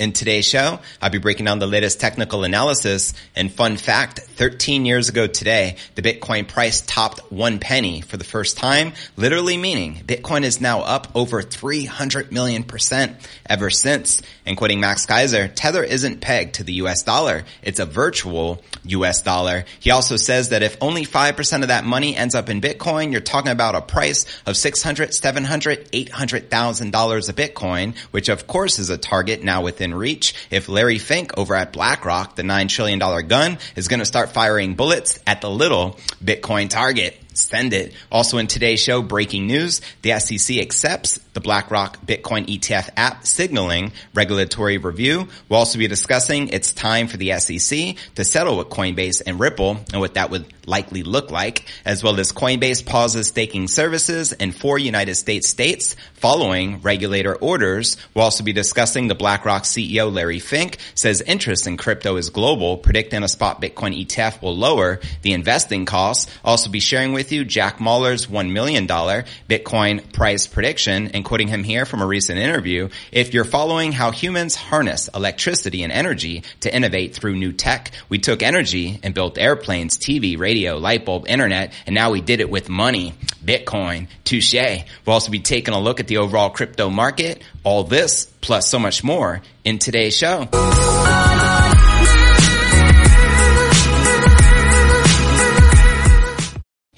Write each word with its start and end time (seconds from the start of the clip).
In 0.00 0.12
today's 0.12 0.46
show, 0.46 0.78
I'll 1.02 1.10
be 1.10 1.18
breaking 1.18 1.44
down 1.44 1.58
the 1.58 1.66
latest 1.66 2.00
technical 2.00 2.42
analysis 2.42 3.12
and 3.36 3.52
fun 3.52 3.76
fact, 3.76 4.18
13 4.18 4.86
years 4.86 5.10
ago 5.10 5.26
today, 5.26 5.76
the 5.94 6.00
Bitcoin 6.00 6.48
price 6.48 6.80
topped 6.80 7.20
one 7.30 7.58
penny 7.58 8.00
for 8.00 8.16
the 8.16 8.24
first 8.24 8.56
time, 8.56 8.94
literally 9.18 9.58
meaning 9.58 9.96
Bitcoin 10.06 10.44
is 10.44 10.58
now 10.58 10.80
up 10.80 11.08
over 11.14 11.42
300 11.42 12.32
million 12.32 12.64
percent 12.64 13.18
ever 13.44 13.68
since. 13.68 14.22
And 14.46 14.56
quoting 14.56 14.80
Max 14.80 15.04
Keiser, 15.04 15.52
Tether 15.54 15.84
isn't 15.84 16.22
pegged 16.22 16.54
to 16.54 16.64
the 16.64 16.72
US 16.84 17.02
dollar. 17.02 17.44
It's 17.62 17.78
a 17.78 17.84
virtual 17.84 18.62
US 18.84 19.20
dollar. 19.20 19.66
He 19.80 19.90
also 19.90 20.16
says 20.16 20.48
that 20.48 20.62
if 20.62 20.78
only 20.80 21.04
5% 21.04 21.60
of 21.60 21.68
that 21.68 21.84
money 21.84 22.16
ends 22.16 22.34
up 22.34 22.48
in 22.48 22.62
Bitcoin, 22.62 23.12
you're 23.12 23.20
talking 23.20 23.52
about 23.52 23.74
a 23.74 23.82
price 23.82 24.24
of 24.46 24.56
600, 24.56 25.12
700, 25.12 25.90
800,000 25.92 26.90
dollars 26.90 27.28
a 27.28 27.34
Bitcoin, 27.34 27.94
which 28.12 28.30
of 28.30 28.46
course 28.46 28.78
is 28.78 28.88
a 28.88 28.96
target 28.96 29.44
now 29.44 29.62
within 29.62 29.89
reach 29.94 30.34
if 30.50 30.68
Larry 30.68 30.98
Fink 30.98 31.36
over 31.38 31.54
at 31.54 31.72
BlackRock, 31.72 32.36
the 32.36 32.42
$9 32.42 32.68
trillion 32.68 32.98
gun, 32.98 33.58
is 33.76 33.88
going 33.88 34.00
to 34.00 34.06
start 34.06 34.30
firing 34.30 34.74
bullets 34.74 35.18
at 35.26 35.40
the 35.40 35.50
little 35.50 35.98
Bitcoin 36.22 36.68
target. 36.68 37.16
Send 37.34 37.72
it. 37.72 37.94
Also 38.10 38.38
in 38.38 38.46
today's 38.46 38.80
show, 38.80 39.02
breaking 39.02 39.46
news, 39.46 39.80
the 40.02 40.18
SEC 40.18 40.58
accepts 40.58 41.18
the 41.32 41.40
BlackRock 41.40 42.04
Bitcoin 42.04 42.46
ETF 42.46 42.90
app 42.96 43.26
signaling 43.26 43.92
regulatory 44.14 44.78
review. 44.78 45.28
We'll 45.48 45.58
also 45.58 45.78
be 45.78 45.86
discussing 45.86 46.48
it's 46.48 46.72
time 46.72 47.06
for 47.06 47.16
the 47.16 47.38
SEC 47.38 47.96
to 48.16 48.24
settle 48.24 48.58
with 48.58 48.68
Coinbase 48.68 49.22
and 49.26 49.38
Ripple 49.38 49.78
and 49.92 50.00
what 50.00 50.14
that 50.14 50.30
would 50.30 50.46
likely 50.66 51.02
look 51.02 51.30
like, 51.30 51.66
as 51.84 52.02
well 52.02 52.18
as 52.18 52.32
Coinbase 52.32 52.84
pauses 52.86 53.28
staking 53.28 53.68
services 53.68 54.32
in 54.32 54.52
four 54.52 54.78
United 54.78 55.14
States 55.16 55.48
states 55.48 55.96
following 56.14 56.80
regulator 56.80 57.34
orders. 57.34 57.96
We'll 58.14 58.24
also 58.24 58.44
be 58.44 58.52
discussing 58.52 59.08
the 59.08 59.14
BlackRock 59.14 59.64
CEO 59.64 60.12
Larry 60.12 60.38
Fink 60.38 60.78
says 60.94 61.20
interest 61.20 61.66
in 61.66 61.76
crypto 61.76 62.16
is 62.16 62.30
global, 62.30 62.76
predicting 62.76 63.22
a 63.22 63.28
spot 63.28 63.60
Bitcoin 63.60 64.04
ETF 64.04 64.42
will 64.42 64.56
lower 64.56 65.00
the 65.22 65.32
investing 65.32 65.86
costs. 65.86 66.30
Also 66.44 66.70
be 66.70 66.80
sharing 66.80 67.12
with 67.12 67.19
you 67.28 67.44
Jack 67.44 67.78
Mallers' 67.78 68.26
$1 68.26 68.52
million 68.52 68.86
Bitcoin 68.86 70.12
price 70.12 70.46
prediction 70.46 71.08
and 71.08 71.24
quoting 71.24 71.48
him 71.48 71.62
here 71.62 71.84
from 71.84 72.00
a 72.00 72.06
recent 72.06 72.38
interview. 72.38 72.88
If 73.12 73.34
you're 73.34 73.44
following 73.44 73.92
how 73.92 74.10
humans 74.10 74.54
harness 74.54 75.08
electricity 75.14 75.82
and 75.82 75.92
energy 75.92 76.42
to 76.60 76.74
innovate 76.74 77.14
through 77.14 77.36
new 77.36 77.52
tech, 77.52 77.92
we 78.08 78.18
took 78.18 78.42
energy 78.42 78.98
and 79.02 79.14
built 79.14 79.38
airplanes, 79.38 79.98
TV, 79.98 80.38
radio, 80.38 80.78
light 80.78 81.04
bulb, 81.04 81.28
internet, 81.28 81.72
and 81.86 81.94
now 81.94 82.10
we 82.10 82.20
did 82.20 82.40
it 82.40 82.48
with 82.48 82.68
money. 82.68 83.12
Bitcoin, 83.44 84.08
touche. 84.24 84.54
We'll 84.54 85.14
also 85.14 85.30
be 85.30 85.40
taking 85.40 85.74
a 85.74 85.80
look 85.80 86.00
at 86.00 86.06
the 86.08 86.18
overall 86.18 86.50
crypto 86.50 86.88
market, 86.88 87.42
all 87.64 87.84
this 87.84 88.26
plus 88.40 88.68
so 88.68 88.78
much 88.78 89.04
more 89.04 89.42
in 89.64 89.78
today's 89.78 90.16
show. 90.16 90.48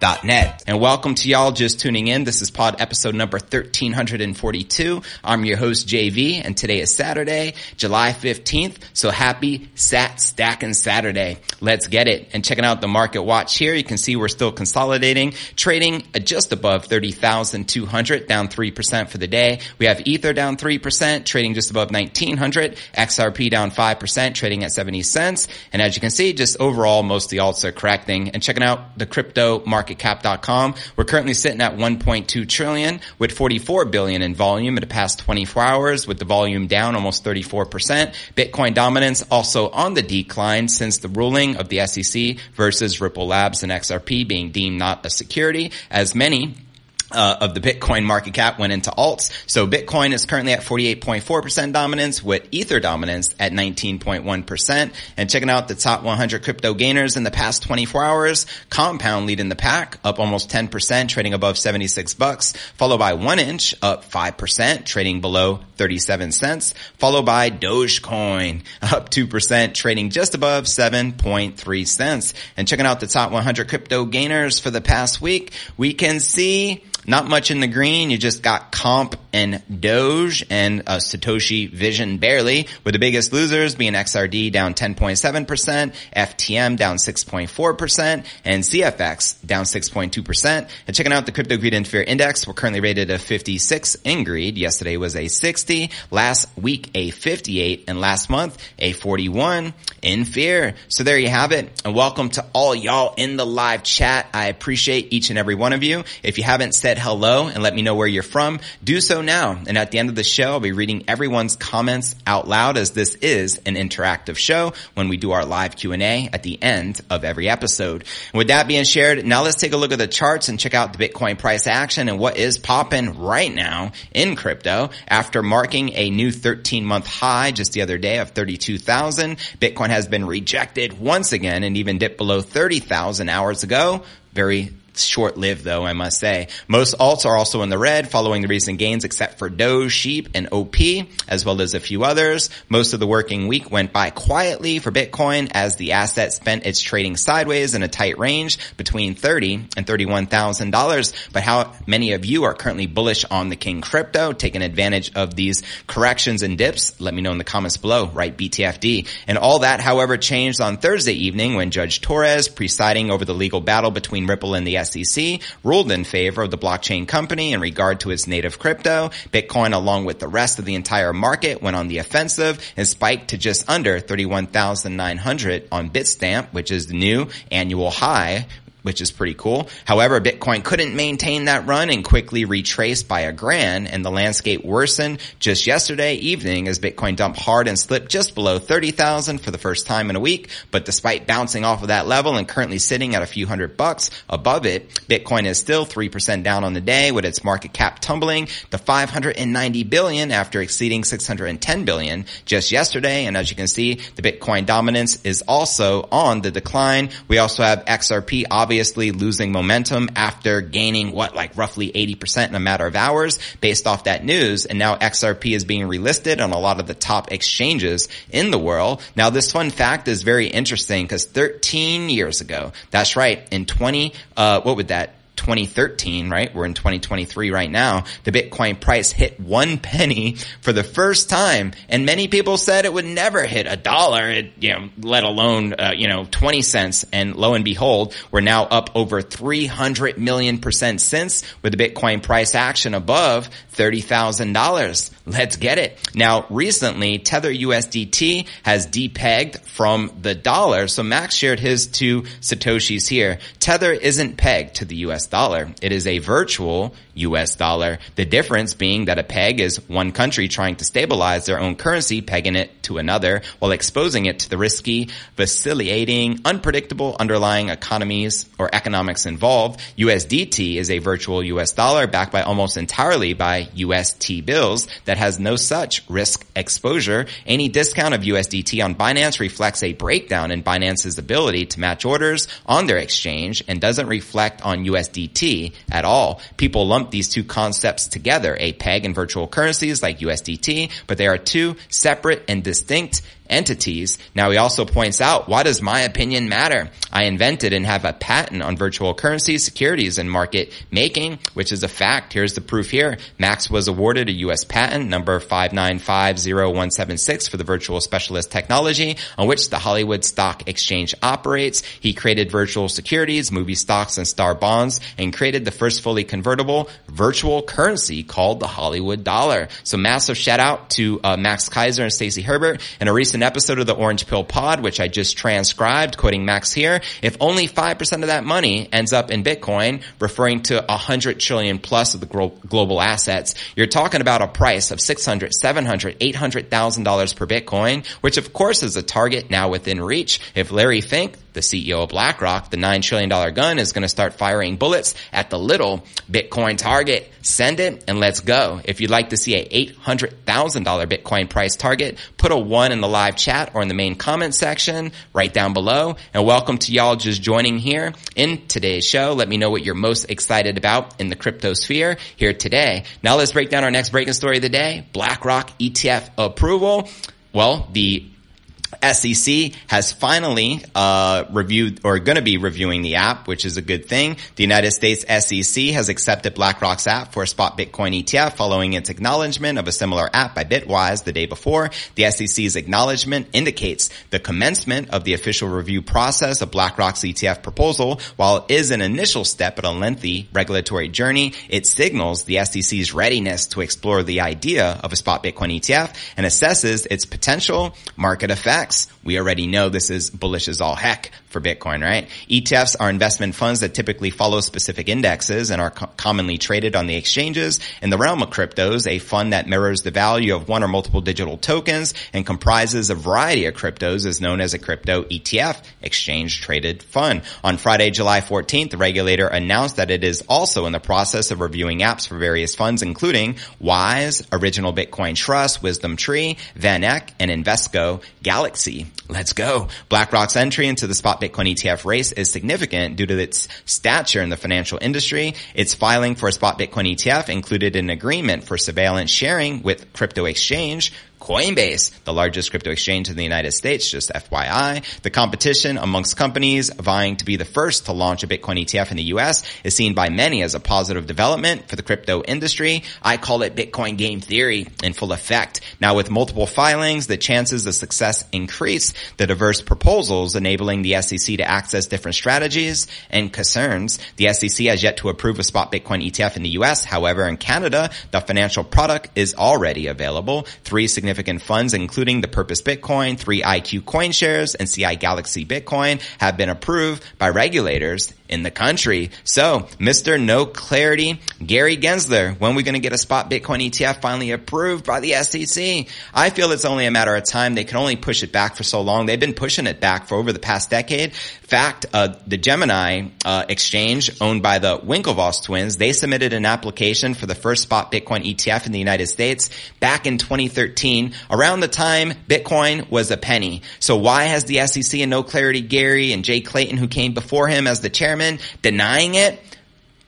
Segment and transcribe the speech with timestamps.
[0.00, 0.64] alerts.net.
[0.66, 2.24] And welcome to y'all just tuning in.
[2.24, 5.02] This is pod episode number 1342.
[5.24, 8.76] I'm your host JV and today is Saturday, July 15th.
[8.92, 11.38] So happy Sat Stacking Saturday.
[11.60, 12.30] Let's get it.
[12.32, 16.52] And checking out the market watch here, you can see we're still consolidating, trading just
[16.52, 19.60] above 30 30,200, down 3% for the day.
[19.78, 22.76] We have Ether down 3%, trading just above 1900.
[22.96, 25.48] XRP down 5%, trading at 70 cents.
[25.72, 28.30] And as you can see, just overall, most of the alts are correcting.
[28.30, 29.06] And checking out the
[29.88, 35.18] cryptomarketcap.com, we're currently sitting at 1.2 trillion with 44 billion in volume in the past
[35.20, 38.14] 24 hours with the volume down almost 34%.
[38.34, 43.62] Bitcoin dominance also on the decline since the ruling of the SEC versus Ripple Labs
[43.62, 46.54] and XRP being deemed not a security as many
[47.10, 49.30] uh, of the Bitcoin market cap went into alts.
[49.46, 54.92] So Bitcoin is currently at 48.4% dominance with Ether dominance at 19.1%.
[55.16, 59.48] And checking out the top 100 crypto gainers in the past 24 hours, Compound leading
[59.48, 65.20] the pack up almost 10%, trading above 76 bucks, followed by 1inch up 5%, trading
[65.20, 72.34] below 37 cents, followed by Dogecoin up 2%, trading just above 7.3 cents.
[72.56, 76.84] And checking out the top 100 crypto gainers for the past week, we can see
[77.08, 78.10] not much in the green.
[78.10, 83.74] You just got Comp and Doge and uh, Satoshi Vision barely, were the biggest losers
[83.74, 90.68] being XRD down 10.7%, FTM down 6.4%, and CFX down 6.2%.
[90.86, 94.24] And checking out the Crypto Greed and Fear Index, we're currently rated a 56 in
[94.24, 94.58] greed.
[94.58, 100.74] Yesterday was a 60, last week a 58, and last month a 41 in fear.
[100.88, 101.82] So there you have it.
[101.84, 104.26] And welcome to all y'all in the live chat.
[104.32, 106.04] I appreciate each and every one of you.
[106.22, 109.60] If you haven't said hello and let me know where you're from, do so now.
[109.68, 112.92] And at the end of the show, I'll be reading everyone's comments out loud as
[112.92, 117.24] this is an interactive show when we do our live Q&A at the end of
[117.24, 118.04] every episode.
[118.32, 120.72] And with that being shared, now let's take a look at the charts and check
[120.72, 125.92] out the Bitcoin price action and what is popping right now in crypto after marking
[125.94, 129.36] a new 13 month high just the other day of 32,000.
[129.60, 134.02] Bitcoin has been rejected once again and even dipped below 30,000 hours ago.
[134.32, 134.72] Very
[135.04, 136.48] short-lived though, I must say.
[136.66, 140.28] Most alts are also in the red following the recent gains except for Doge, SHIB,
[140.34, 140.76] and OP,
[141.26, 142.50] as well as a few others.
[142.68, 146.80] Most of the working week went by quietly for Bitcoin as the asset spent its
[146.80, 151.32] trading sideways in a tight range between 30 and $31,000.
[151.32, 155.34] But how many of you are currently bullish on the King crypto, taking advantage of
[155.34, 157.00] these corrections and dips?
[157.00, 158.36] Let me know in the comments below, right?
[158.36, 159.06] BTFD.
[159.26, 163.60] And all that, however, changed on Thursday evening when Judge Torres, presiding over the legal
[163.60, 168.00] battle between Ripple and the SEC ruled in favor of the blockchain company in regard
[168.00, 169.10] to its native crypto.
[169.32, 173.28] Bitcoin, along with the rest of the entire market, went on the offensive and spiked
[173.28, 178.46] to just under 31,900 on Bitstamp, which is the new annual high
[178.82, 179.68] which is pretty cool.
[179.84, 184.64] However, Bitcoin couldn't maintain that run and quickly retraced by a grand and the landscape
[184.64, 189.58] worsened just yesterday evening as Bitcoin dumped hard and slipped just below 30,000 for the
[189.58, 190.50] first time in a week.
[190.70, 194.10] But despite bouncing off of that level and currently sitting at a few hundred bucks
[194.28, 198.48] above it, Bitcoin is still 3% down on the day with its market cap tumbling
[198.70, 203.26] to 590 billion after exceeding 610 billion just yesterday.
[203.26, 207.10] And as you can see, the Bitcoin dominance is also on the decline.
[207.28, 212.60] We also have XRP obviously losing momentum after gaining what, like roughly 80% in a
[212.60, 214.66] matter of hours based off that news.
[214.66, 218.58] And now XRP is being relisted on a lot of the top exchanges in the
[218.58, 219.02] world.
[219.16, 224.12] Now this fun fact is very interesting because 13 years ago, that's right, in 20,
[224.36, 226.54] uh, what would that, 2013, right?
[226.54, 228.04] We're in 2023 right now.
[228.24, 231.72] The Bitcoin price hit one penny for the first time.
[231.88, 235.92] And many people said it would never hit a dollar, you know, let alone, uh,
[235.96, 237.06] you know, 20 cents.
[237.12, 242.22] And lo and behold, we're now up over 300 million percent since with the Bitcoin
[242.22, 245.10] price action above $30,000.
[245.28, 245.98] Let's get it.
[246.14, 250.88] Now, recently, Tether USDT has depegged from the dollar.
[250.88, 253.38] So Max shared his two Satoshis here.
[253.60, 255.72] Tether isn't pegged to the US dollar.
[255.82, 257.98] It is a virtual US dollar.
[258.16, 262.20] The difference being that a peg is one country trying to stabilize their own currency,
[262.20, 268.68] pegging it to another while exposing it to the risky, vacillating, unpredictable underlying economies or
[268.72, 269.80] economics involved.
[269.96, 275.38] USDT is a virtual US dollar backed by almost entirely by UST bills that has
[275.38, 277.26] no such risk exposure.
[277.46, 282.48] Any discount of USDT on Binance reflects a breakdown in Binance's ability to match orders
[282.66, 286.40] on their exchange and doesn't reflect on USDT at all.
[286.56, 291.26] People lump these two concepts together, a peg and virtual currencies like USDT, but they
[291.26, 294.18] are two separate and distinct entities.
[294.34, 296.90] Now he also points out, why does my opinion matter?
[297.12, 301.82] I invented and have a patent on virtual currency, securities, and market making, which is
[301.82, 302.32] a fact.
[302.32, 303.18] Here's the proof here.
[303.38, 304.64] Max was awarded a U.S.
[304.64, 311.82] patent number 5950176 for the virtual specialist technology on which the Hollywood Stock Exchange operates.
[311.82, 316.90] He created virtual securities, movie stocks, and star bonds, and created the first fully convertible
[317.08, 319.68] virtual currency called the Hollywood dollar.
[319.84, 323.44] So massive shout out to uh, Max Keiser and Stacy Herbert in a recent an
[323.44, 327.00] episode of the Orange Pill Pod, which I just transcribed, quoting Max here.
[327.22, 332.14] If only 5% of that money ends up in Bitcoin, referring to 100 trillion plus
[332.14, 338.04] of the global assets, you're talking about a price of 600, 700, $800,000 per Bitcoin,
[338.22, 340.40] which of course is a target now within reach.
[340.56, 344.34] If Larry Fink, the CEO of BlackRock, the $9 trillion gun is going to start
[344.34, 347.32] firing bullets at the little Bitcoin target.
[347.42, 348.80] Send it and let's go.
[348.84, 350.44] If you'd like to see a $800,000
[351.06, 354.54] Bitcoin price target, put a one in the live chat or in the main comment
[354.54, 356.14] section right down below.
[356.32, 359.32] And welcome to y'all just joining here in today's show.
[359.32, 363.02] Let me know what you're most excited about in the crypto sphere here today.
[363.24, 365.04] Now let's break down our next breaking story of the day.
[365.12, 367.08] BlackRock ETF approval.
[367.52, 368.24] Well, the
[369.02, 373.82] SEC has finally uh, reviewed or going to be reviewing the app, which is a
[373.82, 374.36] good thing.
[374.56, 379.10] The United States SEC has accepted BlackRock's app for a spot Bitcoin ETF following its
[379.10, 381.90] acknowledgement of a similar app by Bitwise the day before.
[382.14, 388.20] The SEC's acknowledgement indicates the commencement of the official review process of BlackRock's ETF proposal.
[388.36, 393.12] While it is an initial step in a lengthy regulatory journey, it signals the SEC's
[393.12, 398.50] readiness to explore the idea of a spot Bitcoin ETF and assesses its potential market
[398.50, 398.77] effect
[399.24, 402.28] we already know this is bullish as all heck for Bitcoin, right?
[402.48, 407.06] ETFs are investment funds that typically follow specific indexes and are co- commonly traded on
[407.06, 407.80] the exchanges.
[408.02, 411.20] In the realm of cryptos, a fund that mirrors the value of one or multiple
[411.20, 416.60] digital tokens and comprises a variety of cryptos is known as a crypto ETF, exchange
[416.60, 417.42] traded fund.
[417.64, 421.60] On Friday, July 14th, the regulator announced that it is also in the process of
[421.60, 428.22] reviewing apps for various funds, including Wise, Original Bitcoin Trust, Wisdom Tree, VanEck, and Invesco
[428.42, 428.67] Galaxy.
[429.28, 429.88] Let's go.
[430.08, 434.48] BlackRock's entry into the spot Bitcoin ETF race is significant due to its stature in
[434.48, 435.54] the financial industry.
[435.74, 440.44] Its filing for a spot Bitcoin ETF included an agreement for surveillance sharing with crypto
[440.44, 441.12] exchange
[441.48, 445.02] Coinbase, the largest crypto exchange in the United States, just FYI.
[445.22, 449.16] The competition amongst companies vying to be the first to launch a Bitcoin ETF in
[449.16, 453.02] the US is seen by many as a positive development for the crypto industry.
[453.22, 455.80] I call it Bitcoin game theory in full effect.
[456.02, 459.14] Now with multiple filings, the chances of success increase.
[459.38, 464.18] The diverse proposals enabling the SEC to access different strategies and concerns.
[464.36, 467.04] The SEC has yet to approve a spot Bitcoin ETF in the US.
[467.04, 470.66] However, in Canada, the financial product is already available.
[470.84, 476.56] Three significant significant funds, including the Purpose Bitcoin, 3iQ CoinShares, and CI Galaxy Bitcoin have
[476.56, 479.30] been approved by regulators in the country.
[479.44, 480.42] So, Mr.
[480.42, 484.50] No Clarity, Gary Gensler, when are we going to get a spot Bitcoin ETF finally
[484.52, 486.06] approved by the SEC?
[486.34, 487.74] I feel it's only a matter of time.
[487.74, 489.26] They can only push it back for so long.
[489.26, 491.34] They've been pushing it back for over the past decade.
[491.34, 497.34] Fact, uh, the Gemini uh, exchange owned by the Winklevoss twins, they submitted an application
[497.34, 499.68] for the first spot Bitcoin ETF in the United States
[500.00, 503.82] back in 2013, around the time Bitcoin was a penny.
[504.00, 507.68] So why has the SEC and No Clarity Gary and Jay Clayton, who came before
[507.68, 508.37] him as the chairman,
[508.82, 509.60] denying it?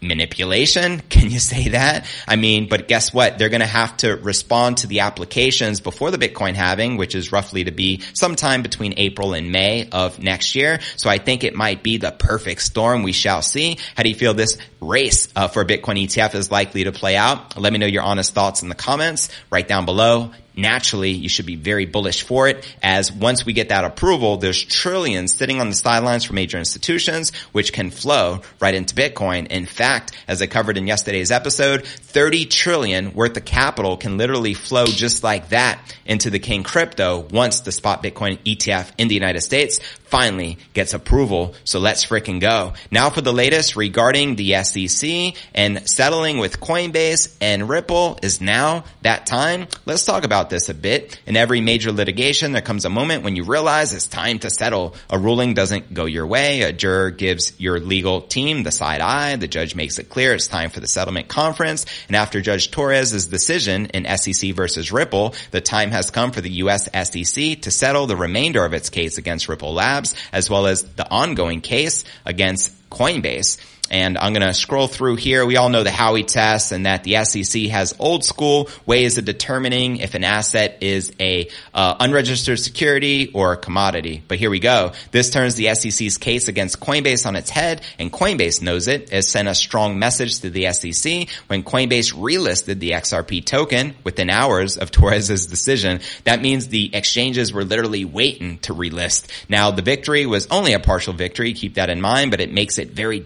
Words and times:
manipulation. 0.01 1.01
Can 1.09 1.31
you 1.31 1.39
say 1.39 1.69
that? 1.71 2.07
I 2.27 2.37
mean, 2.37 2.69
but 2.69 2.89
guess 2.89 3.13
what? 3.13 3.39
They're 3.39 3.49
going 3.49 3.61
to 3.61 3.67
have 3.67 3.97
to 3.99 4.17
respond 4.17 4.79
to 4.79 4.87
the 4.87 5.01
applications 5.01 5.81
before 5.81 6.11
the 6.11 6.19
Bitcoin 6.19 6.55
halving, 6.55 6.97
which 6.97 7.15
is 7.15 7.33
roughly 7.33 7.65
to 7.65 7.71
be 7.71 8.03
sometime 8.15 8.63
between 8.63 8.95
April 8.97 9.35
and 9.35 9.53
May 9.53 9.89
of 9.91 10.19
next 10.19 10.55
year. 10.55 10.81
So 10.97 11.11
I 11.11 11.19
think 11.19 11.45
it 11.45 11.55
might 11.55 11.83
be 11.83 11.99
the 11.99 12.13
perfect 12.13 12.63
storm. 12.63 13.03
We 13.03 13.13
shall 13.13 13.43
see. 13.43 13.79
How 13.97 14.03
do 14.03 14.09
you 14.09 14.15
feel 14.15 14.35
this 14.35 14.59
race 14.81 15.29
uh, 15.37 15.49
for 15.49 15.65
Bitcoin 15.65 16.03
ETF 16.03 16.35
is 16.35 16.51
likely 16.51 16.85
to 16.85 16.93
play 16.93 17.17
out? 17.17 17.59
Let 17.59 17.73
me 17.73 17.79
know 17.79 17.87
your 17.87 18.03
honest 18.03 18.35
thoughts 18.35 18.63
in 18.63 18.69
the 18.69 18.75
comments 18.75 19.29
right 19.51 19.67
down 19.67 19.85
below 19.85 20.33
naturally 20.57 21.11
you 21.11 21.29
should 21.29 21.47
be 21.47 21.57
very 21.57 21.87
bullish 21.87 22.23
for 22.23 22.49
it 22.49 22.67
as 22.83 23.13
once 23.13 23.45
we 23.45 23.53
get 23.53 23.71
that 23.71 23.85
approval, 23.85 24.37
there's 24.37 24.63
trillions 24.63 25.35
sitting 25.35 25.61
on 25.61 25.69
the 25.69 25.75
sidelines 25.75 26.25
for 26.25 26.35
major 26.35 26.59
institutions, 26.59 27.33
which 27.53 27.73
can 27.73 27.91
flow 27.91 28.41
right 28.61 28.75
into 28.75 28.95
Bitcoin. 28.95 29.47
In 29.49 29.67
fact, 29.67 30.17
as 30.27 30.43
I 30.43 30.47
covered 30.47 30.77
in 30.77 30.87
yesterday's 30.87 31.31
episode, 31.31 31.85
30 31.85 32.47
trillion 32.47 33.15
worth 33.15 33.37
of 33.37 33.45
capital 33.45 33.97
can 33.97 34.19
literally 34.19 34.55
flow 34.55 34.87
just 34.87 35.23
like 35.23 35.51
that 35.51 35.81
into 36.05 36.31
the 36.31 36.39
King 36.39 36.63
crypto 36.63 37.21
once 37.31 37.61
the 37.61 37.73
spot 37.73 38.03
Bitcoin 38.03 38.39
ETF 38.45 38.93
in 38.99 39.09
the 39.09 39.15
United 39.15 39.41
States 39.43 39.79
finally 40.11 40.59
gets 40.75 40.93
approval. 40.93 41.55
So 41.65 41.79
let's 41.79 42.05
freaking 42.05 42.41
go. 42.41 42.73
Now 42.91 43.11
for 43.11 43.21
the 43.21 43.33
latest 43.33 43.77
regarding 43.77 44.35
the 44.35 44.63
SEC 44.65 45.35
and 45.55 45.89
settling 45.89 46.39
with 46.39 46.61
Coinbase 46.61 47.37
and 47.41 47.69
Ripple 47.69 48.19
is 48.23 48.41
now 48.41 48.85
that 49.03 49.27
time. 49.27 49.69
Let's 49.87 50.05
talk 50.05 50.25
about 50.25 50.40
this 50.49 50.71
a 50.71 50.75
bit. 50.75 51.21
In 51.27 51.37
every 51.37 51.61
major 51.61 51.93
litigation, 51.93 52.53
there 52.53 52.63
comes 52.63 52.87
a 52.87 52.91
moment 52.91 53.25
when 53.25 53.37
you 53.37 53.45
realize 53.45 53.93
it's 53.93 54.07
time 54.07 54.39
to 54.39 54.49
settle. 54.49 54.95
A 55.11 55.19
ruling 55.19 55.53
doesn't 55.53 55.93
go 55.93 56.07
your 56.07 56.27
way. 56.27 56.63
A 56.63 56.73
juror 56.73 57.11
gives 57.11 57.53
your 57.61 57.81
legal 57.81 58.23
team 58.23 58.63
the 58.63 58.71
side 58.71 59.03
eye. 59.03 59.37
The 59.37 59.49
judge 59.49 59.75
makes 59.75 59.99
it 59.99 60.09
clear 60.09 60.33
it's 60.33 60.47
time 60.47 60.71
for 60.71 60.81
the 60.81 60.87
settlement 60.87 61.29
conference. 61.29 61.85
And 62.07 62.17
after 62.17 62.41
Judge 62.41 62.71
Torres's 62.71 63.27
decision 63.27 63.87
in 63.87 64.07
SEC 64.17 64.55
versus 64.55 64.93
Ripple, 64.93 65.35
the 65.51 65.61
time 65.61 65.91
has 65.91 66.11
come 66.11 66.31
for 66.31 66.41
the 66.41 66.51
U.S. 66.51 66.89
SEC 66.93 67.61
to 67.61 67.71
settle 67.71 68.07
the 68.07 68.17
remainder 68.17 68.65
of 68.65 68.73
its 68.73 68.89
case 68.89 69.19
against 69.19 69.49
Ripple 69.49 69.75
Labs, 69.75 70.15
as 70.33 70.49
well 70.49 70.67
as 70.67 70.85
the 70.85 71.11
ongoing 71.11 71.61
case 71.61 72.05
against 72.25 72.73
Coinbase. 72.91 73.59
And 73.91 74.17
I'm 74.17 74.33
going 74.33 74.47
to 74.47 74.55
scroll 74.55 74.87
through 74.87 75.17
here. 75.17 75.45
We 75.45 75.57
all 75.57 75.69
know 75.69 75.83
the 75.83 75.91
Howey 75.91 76.27
test 76.27 76.73
and 76.73 76.87
that 76.87 77.05
the 77.05 77.25
SEC 77.25 77.63
has 77.65 77.95
old 77.99 78.25
school 78.25 78.69
ways 78.87 79.19
of 79.19 79.25
determining 79.25 79.97
if 79.97 80.15
an 80.15 80.25
asset 80.25 80.79
is 80.81 81.13
a 81.19 81.49
uh, 81.75 81.97
unregistered 81.99 82.59
security 82.59 83.33
or 83.33 83.53
a 83.53 83.57
commodity. 83.57 84.23
But 84.27 84.39
here 84.39 84.51
we 84.51 84.61
go. 84.61 84.93
This 85.11 85.31
turns 85.31 85.57
the 85.57 85.75
SEC's 85.75 86.19
case 86.19 86.49
against 86.49 86.81
Coinbase 86.81 87.27
on 87.27 87.37
its 87.37 87.51
head 87.51 87.83
and 87.99 88.13
Coinbase 88.13 88.63
knows 88.63 88.89
it. 88.89 89.13
It 89.13 89.23
sent 89.23 89.49
a 89.49 89.55
strong 89.55 89.99
message 89.99 90.41
to 90.41 90.51
the 90.51 90.73
SEC 90.73 91.29
when 91.49 91.65
Coinbase 91.65 92.15
relisted 92.15 92.79
the 92.79 92.91
XRP 92.93 93.45
token 93.45 93.95
within 94.05 94.31
hours 94.31 94.77
of 94.77 94.91
Torres's 95.01 95.47
decision. 95.47 96.01
That 96.25 96.43
means 96.43 96.69
the 96.69 96.95
exchanges 96.95 97.53
were 97.53 97.65
literally 97.65 98.05
waiting 98.05 98.59
to 98.61 98.75
relist. 98.75 99.27
Now 99.49 99.71
the 99.71 99.83
victory 99.83 100.27
was 100.27 100.47
only 100.49 100.73
a 100.73 100.81
partial 100.81 101.13
victory. 101.13 101.53
Keep 101.55 101.75
that 101.75 101.91
in 101.91 102.01
mind, 102.01 102.31
but 102.31 102.41
it 102.41 102.53
makes 102.53 102.79
it 102.79 102.91
very 102.91 103.21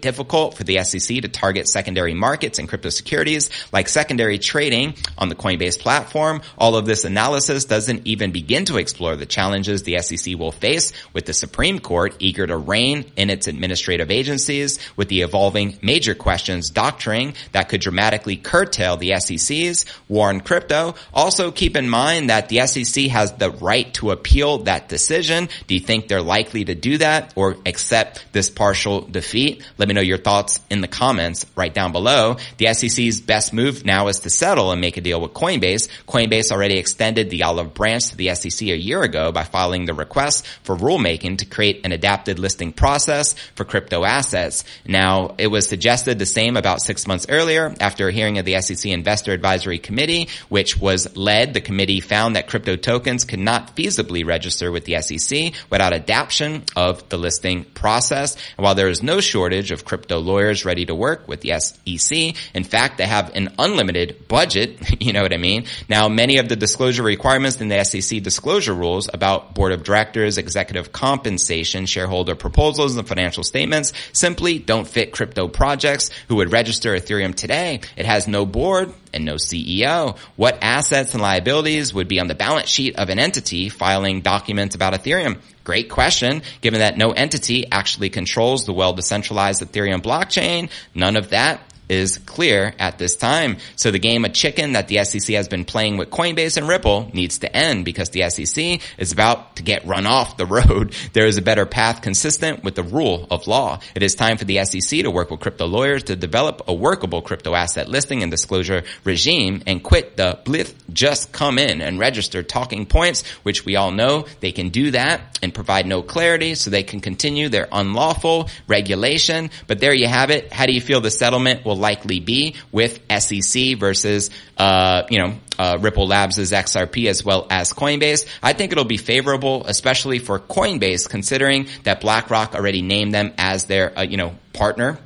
for 0.55 0.63
the 0.63 0.83
SEC 0.83 1.21
to 1.21 1.27
target 1.27 1.67
secondary 1.67 2.13
markets 2.13 2.59
and 2.59 2.67
crypto 2.67 2.89
securities 2.89 3.49
like 3.71 3.87
secondary 3.87 4.39
trading 4.39 4.95
on 5.17 5.29
the 5.29 5.35
Coinbase 5.35 5.79
platform. 5.79 6.41
All 6.57 6.75
of 6.75 6.85
this 6.85 7.05
analysis 7.05 7.65
doesn't 7.65 8.05
even 8.05 8.31
begin 8.31 8.65
to 8.65 8.77
explore 8.77 9.15
the 9.15 9.25
challenges 9.25 9.83
the 9.83 9.99
SEC 9.99 10.37
will 10.37 10.51
face 10.51 10.93
with 11.13 11.25
the 11.25 11.33
Supreme 11.33 11.79
Court 11.79 12.15
eager 12.19 12.45
to 12.45 12.57
rein 12.57 13.11
in 13.15 13.29
its 13.29 13.47
administrative 13.47 14.11
agencies 14.11 14.79
with 14.95 15.09
the 15.09 15.21
evolving 15.21 15.77
major 15.81 16.15
questions 16.15 16.69
doctrine 16.69 17.33
that 17.51 17.69
could 17.69 17.81
dramatically 17.81 18.37
curtail 18.37 18.97
the 18.97 19.19
SEC's 19.19 19.85
war 20.07 20.29
on 20.29 20.41
crypto. 20.41 20.95
Also 21.13 21.51
keep 21.51 21.75
in 21.75 21.89
mind 21.89 22.29
that 22.29 22.49
the 22.49 22.65
SEC 22.67 23.05
has 23.05 23.31
the 23.33 23.49
right 23.49 23.93
to 23.95 24.11
appeal 24.11 24.59
that 24.59 24.87
decision. 24.89 25.49
Do 25.67 25.73
you 25.73 25.79
think 25.79 26.07
they're 26.07 26.21
likely 26.21 26.65
to 26.65 26.75
do 26.75 26.97
that 26.99 27.33
or 27.35 27.57
accept 27.65 28.25
this 28.31 28.49
partial 28.49 29.01
defeat? 29.01 29.65
Let 29.77 29.87
me 29.87 29.93
know 29.93 30.01
your 30.01 30.17
thoughts 30.17 30.44
thoughts 30.45 30.59
in 30.69 30.81
the 30.81 30.87
comments 30.87 31.45
right 31.55 31.73
down 31.73 31.91
below. 31.91 32.37
The 32.57 32.73
SEC's 32.73 33.19
best 33.19 33.53
move 33.53 33.85
now 33.85 34.07
is 34.09 34.19
to 34.21 34.29
settle 34.29 34.71
and 34.71 34.79
make 34.79 34.97
a 34.97 35.01
deal 35.01 35.19
with 35.19 35.33
Coinbase. 35.33 35.87
Coinbase 36.07 36.51
already 36.51 36.77
extended 36.77 37.29
the 37.29 37.43
olive 37.43 37.73
branch 37.73 38.09
to 38.09 38.17
the 38.17 38.33
SEC 38.35 38.67
a 38.67 38.77
year 38.77 39.01
ago 39.01 39.31
by 39.31 39.43
filing 39.43 39.85
the 39.85 39.93
request 39.93 40.45
for 40.63 40.75
rulemaking 40.75 41.39
to 41.39 41.45
create 41.45 41.85
an 41.85 41.91
adapted 41.91 42.37
listing 42.37 42.71
process 42.71 43.33
for 43.55 43.65
crypto 43.65 44.03
assets. 44.03 44.63
Now, 44.87 45.35
it 45.37 45.47
was 45.47 45.67
suggested 45.67 46.19
the 46.19 46.25
same 46.25 46.57
about 46.57 46.81
six 46.81 47.07
months 47.07 47.25
earlier 47.29 47.73
after 47.79 48.07
a 48.07 48.13
hearing 48.13 48.37
of 48.37 48.45
the 48.45 48.61
SEC 48.61 48.91
Investor 48.91 49.31
Advisory 49.31 49.79
Committee, 49.79 50.29
which 50.49 50.77
was 50.77 51.15
led. 51.17 51.53
The 51.53 51.61
committee 51.61 52.01
found 52.01 52.35
that 52.35 52.47
crypto 52.47 52.75
tokens 52.75 53.25
could 53.25 53.39
not 53.39 53.75
feasibly 53.75 54.25
register 54.25 54.71
with 54.71 54.85
the 54.85 55.01
SEC 55.01 55.53
without 55.71 55.93
adaptation 55.93 56.63
of 56.75 57.07
the 57.09 57.17
listing 57.17 57.63
process. 57.63 58.35
And 58.57 58.63
while 58.63 58.75
there 58.75 58.89
is 58.89 59.01
no 59.01 59.21
shortage 59.21 59.71
of 59.71 59.85
crypto 59.85 60.19
lawyers 60.19 60.34
lawyers 60.35 60.65
ready 60.65 60.85
to 60.85 60.93
work 60.93 61.27
with 61.29 61.39
the 61.41 61.57
SEC. 61.59 62.35
In 62.53 62.63
fact, 62.65 62.97
they 62.97 63.05
have 63.05 63.33
an 63.35 63.55
unlimited 63.57 64.27
budget. 64.27 65.01
you 65.01 65.13
know 65.13 65.21
what 65.21 65.33
I 65.33 65.37
mean? 65.37 65.65
Now, 65.87 66.09
many 66.09 66.37
of 66.39 66.49
the 66.49 66.57
disclosure 66.57 67.03
requirements 67.03 67.61
in 67.61 67.69
the 67.69 67.81
SEC 67.83 68.21
disclosure 68.21 68.73
rules 68.73 69.09
about 69.13 69.55
board 69.55 69.71
of 69.71 69.83
directors, 69.83 70.37
executive 70.37 70.91
compensation, 70.91 71.85
shareholder 71.85 72.35
proposals, 72.35 72.97
and 72.97 73.07
financial 73.07 73.43
statements 73.43 73.93
simply 74.11 74.59
don't 74.59 74.87
fit 74.87 75.13
crypto 75.13 75.47
projects 75.47 76.09
who 76.27 76.35
would 76.35 76.51
register 76.51 76.93
Ethereum 76.93 77.33
today. 77.33 77.79
It 77.95 78.05
has 78.05 78.27
no 78.27 78.45
board 78.45 78.93
and 79.15 79.25
no 79.25 79.35
CEO. 79.35 80.17
What 80.35 80.59
assets 80.61 81.13
and 81.13 81.21
liabilities 81.21 81.93
would 81.93 82.07
be 82.07 82.19
on 82.19 82.27
the 82.27 82.35
balance 82.35 82.69
sheet 82.69 82.95
of 82.97 83.09
an 83.09 83.19
entity 83.19 83.69
filing 83.69 84.21
documents 84.21 84.75
about 84.75 84.93
Ethereum? 84.93 85.39
Great 85.63 85.89
question. 85.89 86.43
Given 86.61 86.81
that 86.81 86.97
no 86.97 87.11
entity 87.11 87.65
actually 87.71 88.09
controls 88.09 88.65
the 88.65 88.73
well 88.73 88.93
decentralized 88.93 89.61
Ethereum 89.61 90.01
blockchain, 90.01 90.69
none 90.93 91.15
of 91.15 91.29
that 91.29 91.61
is 91.89 92.17
clear 92.19 92.73
at 92.79 92.97
this 92.97 93.15
time. 93.15 93.57
So 93.75 93.91
the 93.91 93.99
game 93.99 94.25
of 94.25 94.33
chicken 94.33 94.73
that 94.73 94.87
the 94.87 95.03
SEC 95.03 95.35
has 95.35 95.47
been 95.47 95.65
playing 95.65 95.97
with 95.97 96.09
Coinbase 96.09 96.57
and 96.57 96.67
Ripple 96.67 97.09
needs 97.13 97.39
to 97.39 97.55
end 97.55 97.85
because 97.85 98.09
the 98.09 98.29
SEC 98.29 98.81
is 98.97 99.11
about 99.11 99.57
to 99.57 99.63
get 99.63 99.85
run 99.85 100.05
off 100.05 100.37
the 100.37 100.45
road. 100.45 100.93
There 101.13 101.27
is 101.27 101.37
a 101.37 101.41
better 101.41 101.65
path 101.65 102.01
consistent 102.01 102.63
with 102.63 102.75
the 102.75 102.83
rule 102.83 103.27
of 103.31 103.47
law. 103.47 103.79
It 103.95 104.03
is 104.03 104.15
time 104.15 104.37
for 104.37 104.43
the 104.43 104.63
SEC 104.65 105.01
to 105.01 105.11
work 105.11 105.29
with 105.31 105.39
crypto 105.39 105.65
lawyers 105.65 106.03
to 106.05 106.15
develop 106.15 106.63
a 106.67 106.73
workable 106.73 107.21
crypto 107.21 107.53
asset 107.53 107.87
listing 107.87 108.21
and 108.21 108.31
disclosure 108.31 108.83
regime 109.03 109.63
and 109.65 109.81
quit 109.81 110.17
the 110.17 110.39
blith 110.43 110.73
just 110.91 111.31
come 111.31 111.57
in 111.57 111.81
and 111.81 111.99
register 111.99 112.43
talking 112.43 112.85
points, 112.85 113.25
which 113.43 113.65
we 113.65 113.75
all 113.75 113.91
know 113.91 114.25
they 114.41 114.51
can 114.51 114.69
do 114.69 114.91
that 114.91 115.39
and 115.41 115.53
provide 115.53 115.85
no 115.85 116.01
clarity 116.01 116.55
so 116.55 116.69
they 116.69 116.83
can 116.83 116.99
continue 116.99 117.49
their 117.49 117.67
unlawful 117.71 118.49
regulation. 118.67 119.49
But 119.67 119.79
there 119.79 119.93
you 119.93 120.07
have 120.07 120.31
it. 120.31 120.51
How 120.51 120.65
do 120.65 120.73
you 120.73 120.81
feel 120.81 121.01
the 121.01 121.11
settlement 121.11 121.65
will 121.65 121.74
will 121.75 121.81
likely 121.81 122.19
be 122.19 122.55
with 122.71 122.99
SEC 123.09 123.77
versus, 123.77 124.29
uh, 124.57 125.03
you 125.09 125.19
know, 125.19 125.35
uh, 125.59 125.77
Ripple 125.79 126.07
Labs' 126.07 126.37
XRP 126.37 127.07
as 127.07 127.23
well 127.23 127.47
as 127.49 127.73
Coinbase. 127.73 128.25
I 128.41 128.53
think 128.53 128.71
it'll 128.71 128.85
be 128.85 128.97
favorable, 128.97 129.65
especially 129.65 130.19
for 130.19 130.39
Coinbase, 130.39 131.09
considering 131.09 131.67
that 131.83 132.01
BlackRock 132.01 132.55
already 132.55 132.81
named 132.81 133.13
them 133.13 133.33
as 133.37 133.65
their, 133.65 133.97
uh, 133.97 134.03
you 134.03 134.17
know, 134.17 134.35
partner 134.53 134.97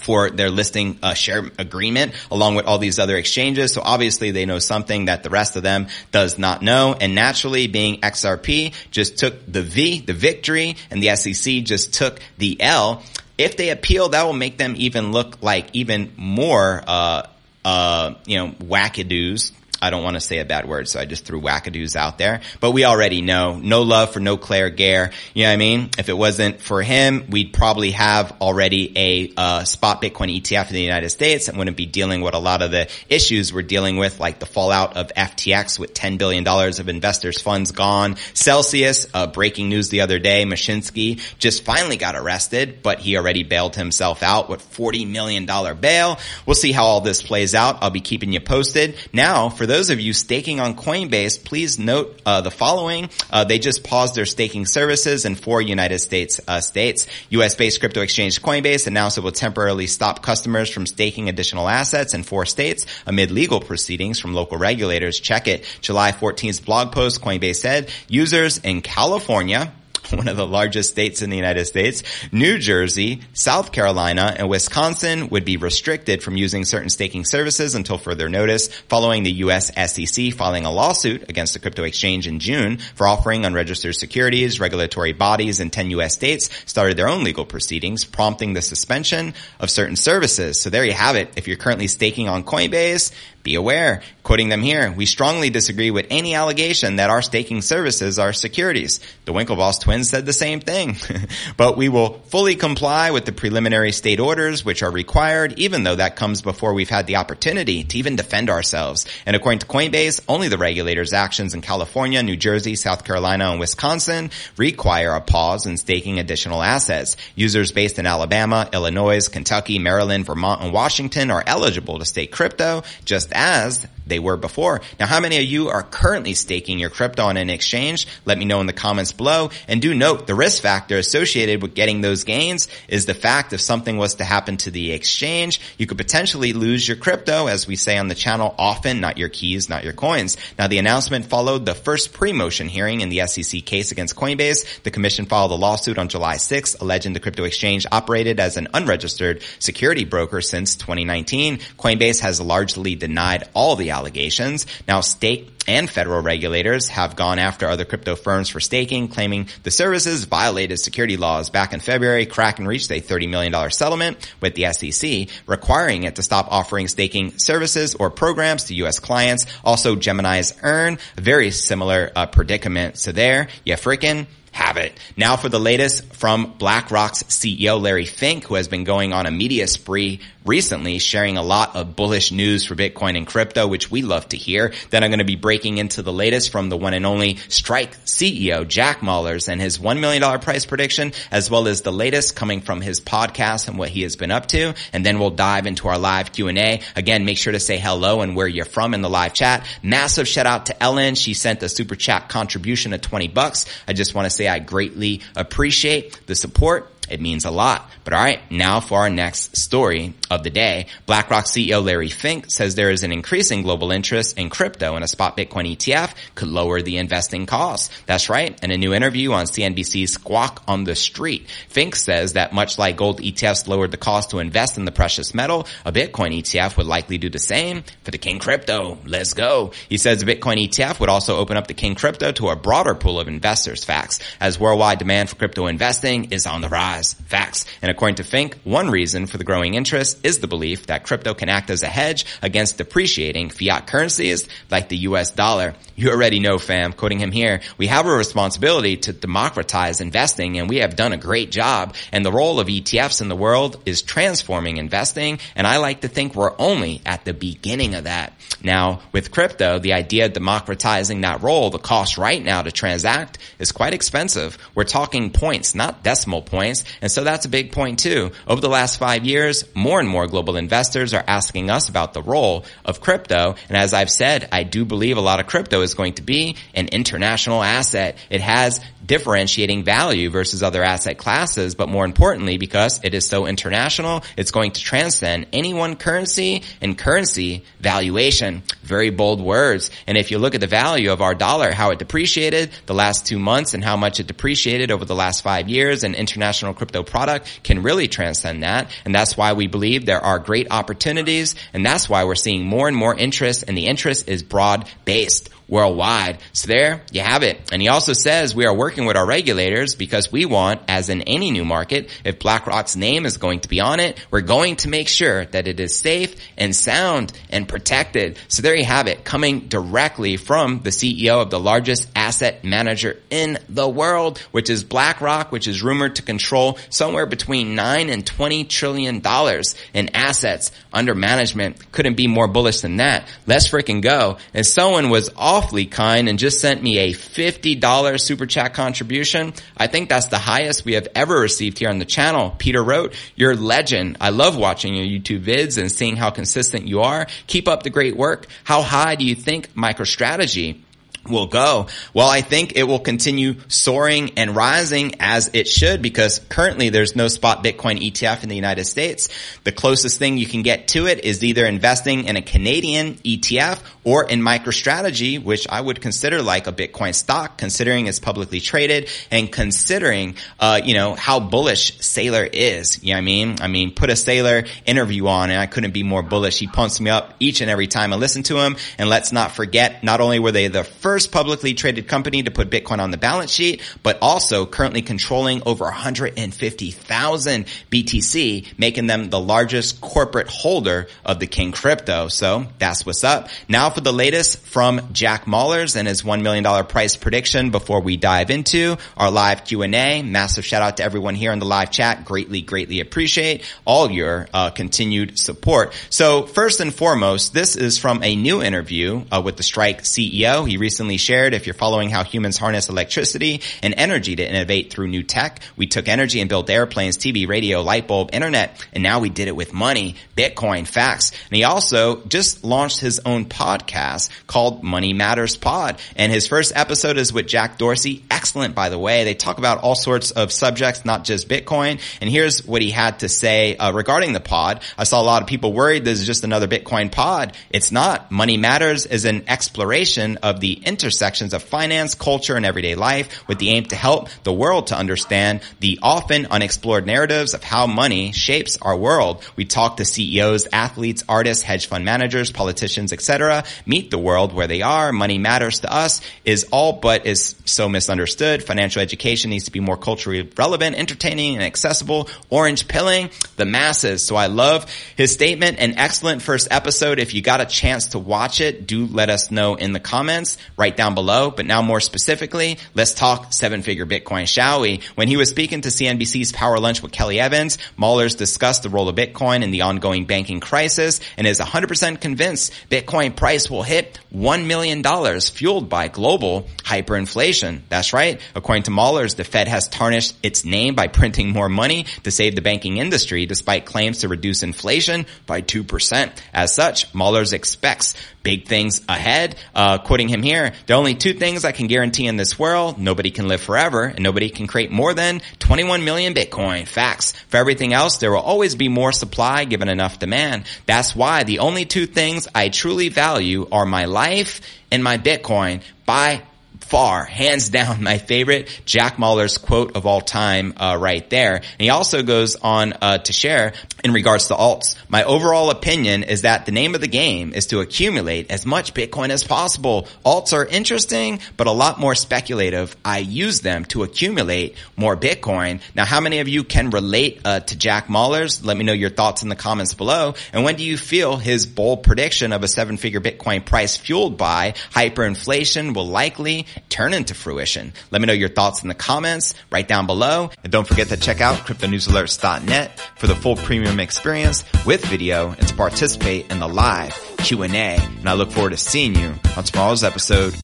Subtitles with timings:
[0.00, 3.72] for their listing uh, share agreement along with all these other exchanges.
[3.72, 6.94] So obviously they know something that the rest of them does not know.
[6.98, 12.20] And naturally being XRP just took the V, the victory, and the SEC just took
[12.36, 13.02] the L.
[13.38, 17.22] If they appeal, that will make them even look like even more, uh,
[17.64, 21.24] uh, you know, wackadoos I don't want to say a bad word, so I just
[21.24, 22.40] threw wackadoos out there.
[22.60, 25.12] But we already know, no love for no Claire Gare.
[25.34, 25.90] You know what I mean?
[25.98, 30.74] If it wasn't for him, we'd probably have already a uh, spot Bitcoin ETF in
[30.74, 33.96] the United States and wouldn't be dealing with a lot of the issues we're dealing
[33.96, 38.16] with, like the fallout of FTX with $10 billion of investors' funds gone.
[38.34, 43.44] Celsius, uh, breaking news the other day, Mashinsky just finally got arrested, but he already
[43.44, 45.46] bailed himself out with $40 million
[45.80, 46.18] bail.
[46.46, 47.78] We'll see how all this plays out.
[47.80, 48.96] I'll be keeping you posted.
[49.12, 53.10] Now, for those of you staking on Coinbase, please note uh, the following.
[53.30, 57.06] Uh, they just paused their staking services in four United States uh, states.
[57.30, 62.22] U.S.-based crypto exchange Coinbase announced it will temporarily stop customers from staking additional assets in
[62.22, 65.20] four states amid legal proceedings from local regulators.
[65.20, 65.64] Check it.
[65.80, 69.72] July 14th blog post, Coinbase said users in California,
[70.12, 75.28] one of the largest states in the United States, New Jersey, South Carolina, and Wisconsin
[75.28, 79.70] would be restricted from using certain staking services until further notice following the U.S.
[79.74, 84.60] SEC filing a lawsuit against the crypto exchange in June for offering unregistered securities.
[84.60, 86.14] Regulatory bodies in 10 U.S.
[86.14, 90.60] states started their own legal proceedings, prompting the suspension of certain services.
[90.60, 91.32] So there you have it.
[91.36, 93.12] If you're currently staking on Coinbase,
[93.48, 94.02] be aware.
[94.24, 99.00] Quoting them here, we strongly disagree with any allegation that our staking services are securities.
[99.24, 100.96] The Winklevoss twins said the same thing.
[101.56, 105.96] but we will fully comply with the preliminary state orders which are required, even though
[105.96, 109.06] that comes before we've had the opportunity to even defend ourselves.
[109.26, 113.60] And according to Coinbase, only the regulators' actions in California, New Jersey, South Carolina, and
[113.60, 117.16] Wisconsin require a pause in staking additional assets.
[117.34, 122.82] Users based in Alabama, Illinois, Kentucky, Maryland, Vermont, and Washington are eligible to stake crypto,
[123.04, 124.80] just as they were before.
[124.98, 128.06] Now, how many of you are currently staking your crypto on an exchange?
[128.24, 129.50] Let me know in the comments below.
[129.66, 133.60] And do note the risk factor associated with getting those gains is the fact if
[133.60, 137.76] something was to happen to the exchange, you could potentially lose your crypto, as we
[137.76, 140.36] say on the channel often, not your keys, not your coins.
[140.58, 144.82] Now, the announcement followed the first pre-motion hearing in the SEC case against Coinbase.
[144.82, 148.68] The commission filed a lawsuit on July 6, alleging the crypto exchange operated as an
[148.74, 151.58] unregistered security broker since 2019.
[151.78, 154.66] Coinbase has largely denied all the allegations.
[154.86, 159.70] Now, state and federal regulators have gone after other crypto firms for staking, claiming the
[159.70, 161.50] services violated security laws.
[161.50, 166.22] Back in February, Kraken reached a $30 million settlement with the SEC, requiring it to
[166.22, 168.98] stop offering staking services or programs to U.S.
[168.98, 169.46] clients.
[169.62, 172.96] Also, Gemini's Earn, a very similar uh, predicament.
[172.96, 174.26] So there, you freaking
[174.58, 174.92] have it.
[175.16, 179.30] Now for the latest from BlackRock's CEO Larry Fink, who has been going on a
[179.30, 184.00] media spree recently sharing a lot of bullish news for Bitcoin and crypto, which we
[184.00, 184.72] love to hear.
[184.90, 187.94] Then I'm going to be breaking into the latest from the one and only Strike
[188.04, 192.62] CEO, Jack Mallers, and his $1 million price prediction, as well as the latest coming
[192.62, 194.74] from his podcast and what he has been up to.
[194.92, 196.80] And then we'll dive into our live Q&A.
[196.96, 199.66] Again, make sure to say hello and where you're from in the live chat.
[199.82, 201.14] Massive shout out to Ellen.
[201.14, 203.66] She sent a super chat contribution of 20 bucks.
[203.86, 206.90] I just want to say I greatly appreciate the support.
[207.10, 207.90] It means a lot.
[208.04, 210.86] But all right, now for our next story of the day.
[211.06, 215.08] BlackRock CEO Larry Fink says there is an increasing global interest in crypto and a
[215.08, 217.90] spot Bitcoin ETF could lower the investing costs.
[218.06, 218.58] That's right.
[218.62, 222.96] In a new interview on CNBC's Squawk on the Street, Fink says that much like
[222.96, 226.86] gold ETFs lowered the cost to invest in the precious metal, a Bitcoin ETF would
[226.86, 228.98] likely do the same for the King Crypto.
[229.04, 229.72] Let's go.
[229.88, 232.94] He says the Bitcoin ETF would also open up the King Crypto to a broader
[232.94, 233.84] pool of investors.
[233.84, 234.20] Facts.
[234.40, 236.97] As worldwide demand for crypto investing is on the rise.
[236.98, 237.64] Facts.
[237.82, 241.34] And according to Fink, one reason for the growing interest is the belief that crypto
[241.34, 245.74] can act as a hedge against depreciating fiat currencies like the US dollar.
[245.96, 250.68] You already know, fam, quoting him here, we have a responsibility to democratize investing and
[250.68, 251.94] we have done a great job.
[252.12, 255.38] And the role of ETFs in the world is transforming investing.
[255.54, 258.32] And I like to think we're only at the beginning of that.
[258.62, 263.38] Now, with crypto, the idea of democratizing that role, the cost right now to transact
[263.58, 264.58] is quite expensive.
[264.74, 266.84] We're talking points, not decimal points.
[267.00, 268.32] And so that's a big point too.
[268.46, 272.22] Over the last five years, more and more global investors are asking us about the
[272.22, 273.54] role of crypto.
[273.68, 276.56] And as I've said, I do believe a lot of crypto is going to be
[276.74, 278.16] an international asset.
[278.30, 283.46] It has differentiating value versus other asset classes, but more importantly, because it is so
[283.46, 288.62] international, it's going to transcend any one currency and currency valuation.
[288.82, 289.90] Very bold words.
[290.06, 293.26] And if you look at the value of our dollar, how it depreciated the last
[293.26, 297.02] two months and how much it depreciated over the last five years, an international crypto
[297.02, 298.90] product can really transcend that.
[299.04, 301.54] And that's why we believe there are great opportunities.
[301.72, 305.48] And that's why we're seeing more and more interest and the interest is broad based.
[305.68, 306.38] Worldwide.
[306.52, 307.60] So there you have it.
[307.72, 311.22] And he also says we are working with our regulators because we want, as in
[311.22, 314.88] any new market, if BlackRock's name is going to be on it, we're going to
[314.88, 318.38] make sure that it is safe and sound and protected.
[318.48, 323.20] So there you have it, coming directly from the CEO of the largest asset manager
[323.30, 328.26] in the world, which is BlackRock, which is rumored to control somewhere between 9 and
[328.26, 331.92] 20 trillion dollars in assets under management.
[331.92, 333.28] Couldn't be more bullish than that.
[333.46, 334.38] Let's freaking go.
[334.54, 335.28] And someone was
[335.58, 339.52] awfully kind and just sent me a $50 super chat contribution.
[339.76, 342.54] I think that's the highest we have ever received here on the channel.
[342.58, 344.18] Peter wrote, you're a legend.
[344.20, 347.26] I love watching your YouTube vids and seeing how consistent you are.
[347.48, 348.46] Keep up the great work.
[348.62, 350.80] How high do you think MicroStrategy
[351.28, 351.86] will go?
[352.14, 357.16] Well, I think it will continue soaring and rising as it should because currently there's
[357.16, 359.28] no spot Bitcoin ETF in the United States.
[359.64, 363.80] The closest thing you can get to it is either investing in a Canadian ETF
[364.04, 369.10] or in MicroStrategy, which I would consider like a Bitcoin stock considering it's publicly traded
[369.30, 373.02] and considering, uh, you know, how bullish Saylor is.
[373.02, 373.56] You know what I mean?
[373.60, 376.58] I mean, put a Saylor interview on and I couldn't be more bullish.
[376.58, 378.76] He pumps me up each and every time I listen to him.
[378.96, 382.50] And let's not forget, not only were they the first first publicly traded company to
[382.52, 389.28] put Bitcoin on the balance sheet, but also currently controlling over 150,000 BTC, making them
[389.28, 392.28] the largest corporate holder of the King crypto.
[392.28, 393.48] So that's what's up.
[393.68, 398.16] Now for the latest from Jack Mallers and his $1 million price prediction before we
[398.16, 400.22] dive into our live Q&A.
[400.22, 402.26] Massive shout out to everyone here in the live chat.
[402.26, 406.00] Greatly, greatly appreciate all your uh, continued support.
[406.10, 410.68] So first and foremost, this is from a new interview uh, with the Strike CEO.
[410.68, 414.92] He recently recently shared if you're following how humans harness electricity and energy to innovate
[414.92, 415.60] through new tech.
[415.74, 419.48] We took energy and built airplanes, TV, radio, light bulb, internet, and now we did
[419.48, 421.32] it with money, Bitcoin, facts.
[421.48, 425.98] And he also just launched his own podcast called Money Matters Pod.
[426.14, 428.22] And his first episode is with Jack Dorsey.
[428.30, 429.24] Excellent, by the way.
[429.24, 432.02] They talk about all sorts of subjects, not just Bitcoin.
[432.20, 434.82] And here's what he had to say uh, regarding the pod.
[434.98, 437.56] I saw a lot of people worried this is just another Bitcoin pod.
[437.70, 438.30] It's not.
[438.30, 443.58] Money Matters is an exploration of the intersections of finance, culture, and everyday life with
[443.58, 448.32] the aim to help the world to understand the often unexplored narratives of how money
[448.32, 449.44] shapes our world.
[449.54, 453.64] We talk to CEOs, athletes, artists, hedge fund managers, politicians, etc.
[453.84, 455.12] Meet the world where they are.
[455.12, 458.64] Money matters to us is all but is so misunderstood.
[458.64, 462.28] Financial education needs to be more culturally relevant, entertaining, and accessible.
[462.48, 464.24] Orange pilling the masses.
[464.24, 465.78] So I love his statement.
[465.78, 467.18] An excellent first episode.
[467.18, 470.56] If you got a chance to watch it, do let us know in the comments.
[470.78, 471.50] Right down below.
[471.50, 475.00] But now more specifically, let's talk seven figure Bitcoin, shall we?
[475.16, 479.08] When he was speaking to CNBC's Power Lunch with Kelly Evans, Mallers discussed the role
[479.08, 484.20] of Bitcoin in the ongoing banking crisis and is 100% convinced Bitcoin price will hit
[484.32, 485.02] $1 million
[485.40, 487.80] fueled by global hyperinflation.
[487.88, 488.40] That's right.
[488.54, 492.54] According to Mallers, the Fed has tarnished its name by printing more money to save
[492.54, 496.30] the banking industry despite claims to reduce inflation by 2%.
[496.52, 499.56] As such, Mallers expects big things ahead.
[499.74, 502.98] Uh, quoting him here, there are only two things I can guarantee in this world.
[502.98, 506.86] Nobody can live forever and nobody can create more than 21 million Bitcoin.
[506.86, 507.32] Facts.
[507.48, 510.64] For everything else, there will always be more supply given enough demand.
[510.86, 515.82] That's why the only two things I truly value are my life and my Bitcoin
[516.06, 516.42] by
[516.88, 521.56] far, hands down, my favorite Jack Mallers quote of all time uh, right there.
[521.56, 524.96] And he also goes on uh, to share in regards to alts.
[525.08, 528.94] My overall opinion is that the name of the game is to accumulate as much
[528.94, 530.08] Bitcoin as possible.
[530.24, 532.96] Alts are interesting, but a lot more speculative.
[533.04, 535.80] I use them to accumulate more Bitcoin.
[535.94, 538.64] Now, how many of you can relate uh, to Jack Mallers?
[538.64, 540.34] Let me know your thoughts in the comments below.
[540.52, 544.74] And when do you feel his bold prediction of a seven-figure Bitcoin price fueled by
[544.92, 547.92] hyperinflation will likely turn into fruition?
[548.10, 550.50] Let me know your thoughts in the comments right down below.
[550.62, 555.68] And don't forget to check out cryptonewsalerts.net for the full premium experience with video and
[555.68, 557.68] to participate in the live Q&A.
[557.68, 560.54] And I look forward to seeing you on tomorrow's episode